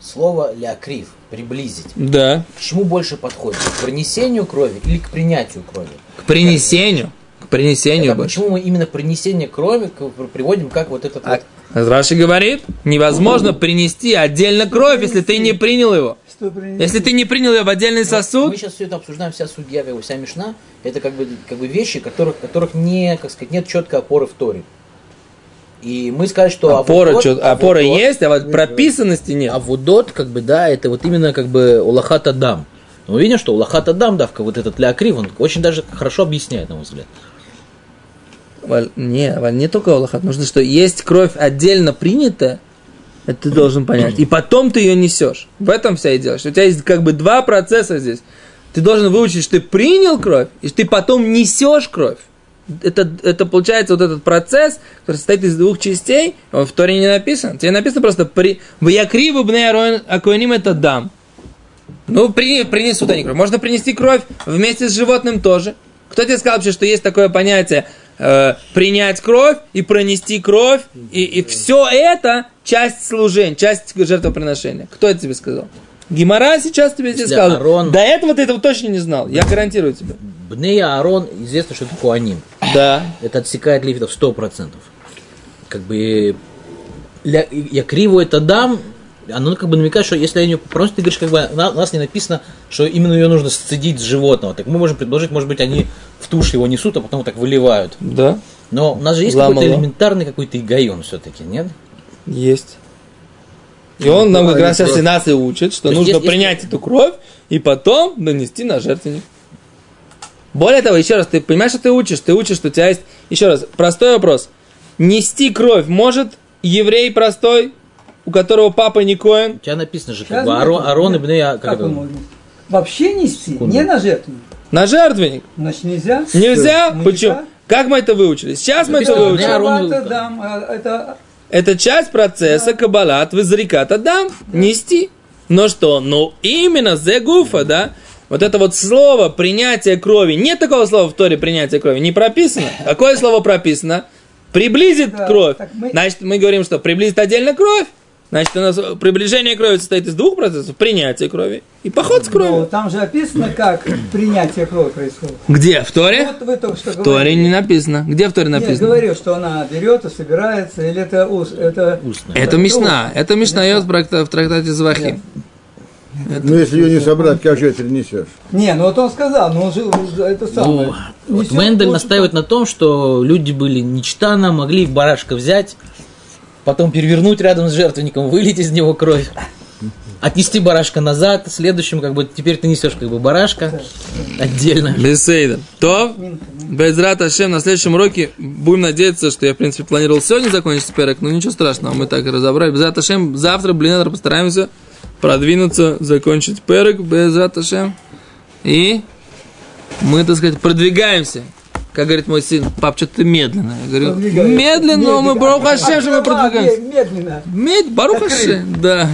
Слово 0.00 0.54
лякрив, 0.54 1.08
приблизить. 1.30 1.86
Да. 1.96 2.44
К 2.56 2.60
чему 2.60 2.84
больше 2.84 3.16
подходит? 3.16 3.58
К 3.60 3.84
принесению 3.84 4.46
крови 4.46 4.80
или 4.84 4.98
к 4.98 5.10
принятию 5.10 5.64
крови? 5.64 5.88
К 6.16 6.22
принесению. 6.22 7.10
К 7.40 7.48
принесению 7.48 8.12
Это 8.12 8.22
почему 8.22 8.50
мы 8.50 8.60
именно 8.60 8.86
принесение 8.86 9.48
крови 9.48 9.90
приводим 10.32 10.70
как 10.70 10.90
вот 10.90 11.04
этот 11.04 11.26
вот... 11.26 11.40
А 11.74 11.84
Раши 11.88 12.14
говорит, 12.14 12.62
невозможно 12.84 13.52
принести 13.52 14.14
отдельно 14.14 14.66
кровь, 14.66 15.02
если 15.02 15.20
ты 15.20 15.38
не 15.38 15.52
принял 15.52 15.94
его. 15.94 16.16
Что? 16.38 16.52
Если 16.78 17.00
ты 17.00 17.12
не 17.12 17.24
принял 17.24 17.52
ее 17.52 17.64
в 17.64 17.68
отдельный 17.68 18.02
Мы 18.02 18.04
сосуд, 18.04 18.56
сейчас 18.56 18.74
все 18.74 18.84
это 18.84 18.96
обсуждаем, 18.96 19.32
вся 19.32 19.48
судья, 19.48 19.84
вся 20.00 20.16
мишна, 20.16 20.54
это 20.84 21.00
как 21.00 21.14
бы, 21.14 21.26
как 21.48 21.58
бы 21.58 21.66
вещи, 21.66 21.98
которых, 21.98 22.38
которых 22.38 22.74
не, 22.74 23.16
как 23.20 23.30
сказать, 23.30 23.50
нет 23.50 23.66
четкой 23.66 23.98
опоры 23.98 24.26
в 24.26 24.32
Торе. 24.32 24.62
И 25.82 26.12
мы 26.16 26.26
сказали, 26.26 26.50
что 26.50 26.76
опора, 26.76 27.10
авудот- 27.10 27.22
чё- 27.22 27.40
опора 27.42 27.80
авудот- 27.80 27.98
есть, 27.98 28.22
а 28.22 28.28
вот 28.28 28.50
прописанности 28.52 29.32
нет. 29.32 29.52
Авудот, 29.52 30.12
как 30.12 30.28
бы, 30.28 30.40
да, 30.40 30.68
это 30.68 30.90
вот 30.90 31.04
именно 31.04 31.32
как 31.32 31.46
бы 31.46 31.80
улахат 31.80 32.26
адам. 32.26 32.66
Но 33.06 33.14
мы 33.14 33.22
видим, 33.22 33.38
что 33.38 33.54
улахат 33.54 33.88
адам, 33.88 34.16
давка, 34.16 34.42
вот 34.42 34.58
этот 34.58 34.78
леокрив, 34.78 35.16
он 35.16 35.30
очень 35.38 35.62
даже 35.62 35.82
хорошо 35.92 36.22
объясняет, 36.24 36.68
на 36.68 36.76
мой 36.76 36.84
взгляд. 36.84 37.06
Валь, 38.62 38.90
не, 38.96 39.38
Валь, 39.38 39.56
не 39.56 39.66
только 39.68 39.92
Аллахат. 39.94 40.22
Нужно, 40.24 40.44
что 40.44 40.60
есть 40.60 41.02
кровь 41.02 41.32
отдельно 41.36 41.92
принятая, 41.94 42.60
это 43.28 43.42
ты 43.42 43.50
должен 43.50 43.84
понять. 43.84 44.18
И 44.18 44.24
потом 44.24 44.70
ты 44.70 44.80
ее 44.80 44.96
несешь. 44.96 45.48
В 45.58 45.68
этом 45.68 45.96
вся 45.96 46.16
идея. 46.16 46.38
Что 46.38 46.48
у 46.48 46.52
тебя 46.52 46.62
есть 46.62 46.82
как 46.82 47.02
бы 47.02 47.12
два 47.12 47.42
процесса 47.42 47.98
здесь. 47.98 48.20
Ты 48.72 48.80
должен 48.80 49.12
выучить, 49.12 49.44
что 49.44 49.60
ты 49.60 49.60
принял 49.60 50.18
кровь, 50.18 50.48
и 50.62 50.68
что 50.68 50.78
ты 50.78 50.86
потом 50.86 51.30
несешь 51.30 51.90
кровь. 51.90 52.16
Это, 52.82 53.10
это 53.22 53.44
получается 53.44 53.96
вот 53.96 54.02
этот 54.02 54.22
процесс, 54.22 54.80
который 55.00 55.16
состоит 55.16 55.44
из 55.44 55.56
двух 55.56 55.78
частей, 55.78 56.36
он 56.52 56.64
в 56.64 56.72
Торе 56.72 56.98
не 56.98 57.06
написан. 57.06 57.58
Тебе 57.58 57.70
написано 57.70 58.00
просто 58.00 58.24
при... 58.24 58.62
В 58.80 58.88
Якриву 58.88 59.44
бне 59.44 59.68
Акуаним 59.68 60.52
это 60.52 60.72
дам. 60.72 61.10
Ну, 62.06 62.32
при, 62.32 62.64
принесут 62.64 63.10
они 63.10 63.24
кровь. 63.24 63.36
Можно 63.36 63.58
принести 63.58 63.92
кровь 63.92 64.22
вместе 64.46 64.88
с 64.88 64.94
животным 64.94 65.42
тоже. 65.42 65.74
Кто 66.08 66.24
тебе 66.24 66.38
сказал 66.38 66.56
вообще, 66.56 66.72
что 66.72 66.86
есть 66.86 67.02
такое 67.02 67.28
понятие 67.28 67.86
э, 68.18 68.54
принять 68.74 69.20
кровь 69.20 69.58
и 69.72 69.82
пронести 69.82 70.40
кровь, 70.40 70.82
и, 71.12 71.22
и 71.24 71.42
все 71.44 71.86
это 71.90 72.46
часть 72.64 73.06
служения, 73.06 73.54
часть 73.56 73.94
жертвоприношения? 73.96 74.88
Кто 74.90 75.08
это 75.08 75.20
тебе 75.20 75.34
сказал? 75.34 75.68
Гимара 76.10 76.58
сейчас 76.58 76.94
тебе 76.94 77.12
здесь 77.12 77.26
сказал. 77.26 77.60
Аарон- 77.60 77.90
До 77.90 77.98
этого 77.98 78.34
ты 78.34 78.42
этого 78.42 78.60
точно 78.60 78.88
не 78.88 78.98
знал. 78.98 79.28
Я 79.28 79.44
гарантирую 79.44 79.92
тебе. 79.92 80.14
Бней 80.48 80.82
Аарон, 80.82 81.28
известно, 81.40 81.76
что 81.76 81.84
это 81.84 81.96
Куаним. 81.96 82.40
Да. 82.72 83.02
Это 83.20 83.38
отсекает 83.38 83.84
левитов 83.84 84.10
100%. 84.18 84.70
Как 85.68 85.82
бы 85.82 86.34
я 87.24 87.82
криво 87.82 88.22
это 88.22 88.40
дам, 88.40 88.80
оно 89.32 89.54
как 89.56 89.68
бы 89.68 89.76
намекает, 89.76 90.06
что 90.06 90.16
если 90.16 90.40
они 90.40 90.56
просто 90.56 90.96
ты 90.96 91.02
говоришь, 91.02 91.18
как 91.18 91.30
бы 91.30 91.48
на- 91.54 91.70
у 91.70 91.74
нас 91.74 91.92
не 91.92 91.98
написано, 91.98 92.40
что 92.70 92.84
именно 92.86 93.12
ее 93.12 93.28
нужно 93.28 93.50
сцедить 93.50 94.00
с 94.00 94.02
животного. 94.02 94.54
Так 94.54 94.66
мы 94.66 94.78
можем 94.78 94.96
предположить, 94.96 95.30
может 95.30 95.48
быть, 95.48 95.60
они 95.60 95.86
в 96.20 96.28
тушь 96.28 96.52
его 96.54 96.66
несут, 96.66 96.96
а 96.96 97.00
потом 97.00 97.24
так 97.24 97.36
выливают. 97.36 97.94
Да. 98.00 98.38
Но 98.70 98.94
у 98.94 99.00
нас 99.00 99.16
же 99.16 99.24
есть 99.24 99.36
какой-то 99.36 99.60
элементарный 99.66 100.24
какой-то 100.24 100.58
игайон 100.58 101.02
все-таки, 101.02 101.42
нет? 101.44 101.66
Есть. 102.26 102.76
И 103.98 104.08
он 104.08 104.30
нам 104.30 104.46
как 104.46 104.58
раз 104.58 104.76
сейчас 104.76 104.96
и 104.96 105.02
нас 105.02 105.26
и 105.26 105.32
учит, 105.32 105.72
что 105.72 105.84
То 105.84 105.88
есть 105.88 105.98
нужно 106.00 106.12
если- 106.16 106.26
принять 106.28 106.64
эту 106.64 106.78
кровь 106.78 107.14
и 107.48 107.58
потом 107.58 108.14
нанести 108.16 108.62
на 108.64 108.78
жертвенник. 108.80 109.22
Более 110.54 110.82
того, 110.82 110.96
еще 110.96 111.16
раз, 111.16 111.26
ты 111.26 111.40
понимаешь, 111.40 111.72
что 111.72 111.80
ты 111.82 111.90
учишь? 111.92 112.20
Ты 112.20 112.32
учишь, 112.34 112.56
что 112.56 112.68
у 112.68 112.70
тебя 112.70 112.88
есть... 112.88 113.02
Еще 113.30 113.46
раз, 113.48 113.64
простой 113.76 114.12
вопрос. 114.14 114.48
Нести 114.98 115.50
кровь 115.50 115.86
может 115.86 116.28
еврей 116.62 117.10
простой, 117.12 117.72
у 118.28 118.30
которого 118.30 118.68
папа 118.68 119.00
не 119.00 119.16
коин? 119.16 119.52
У 119.56 119.58
тебя 119.58 119.74
написано 119.76 120.12
же, 120.14 120.26
как 120.26 120.44
бы 120.44 120.54
Арон, 120.54 120.86
Арон 120.86 121.14
и 121.14 121.38
А- 121.38 121.52
как 121.52 121.62
Как 121.62 121.74
это? 121.76 121.84
он? 121.86 122.10
Вообще 122.68 123.14
нести, 123.14 123.52
Секунду. 123.52 123.74
не 123.74 123.82
на 123.82 123.98
жертвенник. 123.98 124.42
На 124.70 124.86
жертвенник. 124.86 125.42
Значит, 125.56 125.84
нельзя. 125.84 126.24
Нельзя? 126.34 126.90
Нельзя. 126.90 126.96
Почему? 127.04 127.38
Как 127.66 127.86
мы 127.86 127.98
это 127.98 128.14
выучили? 128.14 128.54
Сейчас 128.54 128.88
мы 128.88 128.98
это 128.98 129.14
выучили. 129.16 129.36
«Бней 129.46 129.46
Аарон 129.54 129.78
Шаббат 129.88 130.06
и- 130.06 130.08
дам, 130.10 130.40
а 130.42 130.60
это 130.74 131.16
Это 131.48 131.78
часть 131.78 132.10
процесса 132.12 132.74
каббалат 132.74 133.32
визрикат 133.32 133.90
адам, 133.92 134.28
нести. 134.52 135.08
Но 135.48 135.68
что? 135.68 136.00
Ну, 136.00 136.34
именно 136.42 136.96
зегуфа, 136.96 137.64
да? 137.64 137.92
Вот 138.28 138.42
это 138.42 138.58
вот 138.58 138.74
слово 138.74 139.30
принятие 139.30 139.96
крови. 139.96 140.34
Нет 140.34 140.58
такого 140.58 140.84
слова 140.84 141.08
в 141.08 141.14
Торе 141.14 141.38
принятие 141.38 141.80
крови. 141.80 142.00
Не 142.00 142.12
прописано. 142.12 142.66
Какое 142.84 143.16
слово 143.16 143.40
прописано? 143.40 144.04
Приблизит 144.52 145.16
Да, 145.16 145.26
кровь. 145.26 145.56
мы- 145.72 145.90
Значит, 145.92 146.20
мы 146.20 146.36
говорим, 146.38 146.64
что 146.64 146.78
приблизит 146.78 147.18
отдельно 147.18 147.54
кровь. 147.54 147.86
Значит, 148.30 148.54
у 148.56 148.60
нас 148.60 148.78
приближение 149.00 149.56
крови 149.56 149.78
состоит 149.78 150.06
из 150.06 150.14
двух 150.14 150.36
процессов. 150.36 150.76
Принятие 150.76 151.30
крови 151.30 151.62
и 151.82 151.88
поход 151.88 152.24
с 152.24 152.26
Ну, 152.26 152.32
кровью. 152.32 152.66
там 152.66 152.90
же 152.90 152.98
описано, 152.98 153.48
как 153.56 153.86
принятие 154.12 154.66
крови 154.66 154.90
происходит. 154.90 155.36
Где? 155.48 155.80
В 155.82 155.90
Торе? 155.92 156.26
Вот 156.38 156.46
вы 156.46 156.56
только 156.58 156.76
что 156.76 156.90
В 156.90 156.96
Торе 156.96 157.04
говорили. 157.04 157.40
не 157.40 157.48
написано. 157.48 158.04
Где 158.06 158.28
в 158.28 158.32
Торе 158.34 158.50
написано? 158.50 158.86
говорил, 158.88 159.14
что 159.14 159.34
она 159.36 159.66
берет 159.70 160.04
и 160.04 160.10
собирается, 160.10 160.86
или 160.86 161.00
это 161.00 161.26
ус, 161.26 161.52
это 161.52 162.00
Устно. 162.04 162.32
Это 162.34 162.58
Мишна. 162.58 163.10
Это 163.14 163.34
Мишна 163.34 163.64
Йос 163.64 163.84
в 163.84 164.26
трактате 164.26 164.72
Звахи. 164.72 165.20
Ну, 166.42 166.54
если 166.56 166.80
ее 166.82 166.90
не 166.98 167.00
собрать, 167.00 167.40
как 167.40 167.58
же 167.58 167.68
это 167.70 167.82
несешь? 167.84 168.26
Не, 168.50 168.74
ну 168.74 168.84
вот 168.84 168.98
он 168.98 169.08
сказал, 169.10 169.52
но 169.54 169.66
он 169.66 169.72
же 169.72 169.88
это 170.22 170.46
самое. 170.48 170.92
Ну, 171.28 171.36
вот 171.36 171.52
Мендель 171.52 171.88
настаивает 171.90 172.32
на 172.32 172.42
том, 172.42 172.66
что 172.66 173.22
люди 173.22 173.52
были 173.52 173.80
нечтано, 173.80 174.52
могли 174.52 174.86
барашка 174.86 175.36
взять, 175.36 175.76
потом 176.68 176.92
перевернуть 176.92 177.40
рядом 177.40 177.70
с 177.70 177.72
жертвенником, 177.72 178.28
вылить 178.28 178.58
из 178.58 178.70
него 178.72 178.92
кровь, 178.92 179.30
отнести 180.20 180.60
барашка 180.60 181.00
назад, 181.00 181.46
следующим, 181.50 182.02
как 182.02 182.12
бы, 182.12 182.26
теперь 182.26 182.58
ты 182.58 182.68
несешь 182.68 182.92
как 182.92 183.08
бы 183.08 183.18
барашка 183.18 183.80
отдельно. 184.38 184.94
Бесейда. 184.98 185.60
То, 185.78 186.14
Безрат 186.68 187.22
Ашем, 187.22 187.52
на 187.52 187.60
следующем 187.60 187.94
уроке 187.94 188.32
будем 188.36 188.82
надеяться, 188.82 189.30
что 189.30 189.46
я, 189.46 189.54
в 189.54 189.56
принципе, 189.56 189.84
планировал 189.84 190.20
сегодня 190.20 190.50
закончить 190.50 190.88
спирок, 190.88 191.22
но 191.22 191.30
ничего 191.30 191.52
страшного, 191.52 191.94
мы 191.94 192.06
так 192.06 192.26
и 192.26 192.28
разобрали. 192.28 192.70
Безрат 192.70 192.98
Ашем, 192.98 193.34
завтра, 193.34 193.72
блин, 193.72 194.04
постараемся 194.10 194.68
продвинуться, 195.22 195.96
закончить 196.00 196.60
перек, 196.60 197.00
Безрат 197.00 197.56
Ашем. 197.56 197.96
И 198.62 199.00
мы, 200.02 200.22
так 200.22 200.36
сказать, 200.36 200.60
продвигаемся. 200.60 201.44
Как 201.98 202.06
говорит 202.06 202.28
мой 202.28 202.42
сын, 202.42 202.64
пап, 202.80 202.96
что 202.96 203.08
ты 203.08 203.24
медленно. 203.24 203.74
Я 203.82 203.88
говорю, 203.88 204.12
Продвигаемся. 204.12 204.56
медленно, 204.56 204.96
но 204.98 205.20
мы, 205.20 205.34
Медленно. 205.34 205.40
Барух 205.40 205.66
Ашем, 205.66 206.00
что 206.00 206.10
мы 206.10 206.16
А, 206.18 206.22
продвигаемся. 206.22 206.80
Медленно. 206.80 207.42
Мед, 207.46 207.90
Барух 207.90 208.18
Как 208.20 208.28
Ашем, 208.30 208.80
да. 208.80 209.08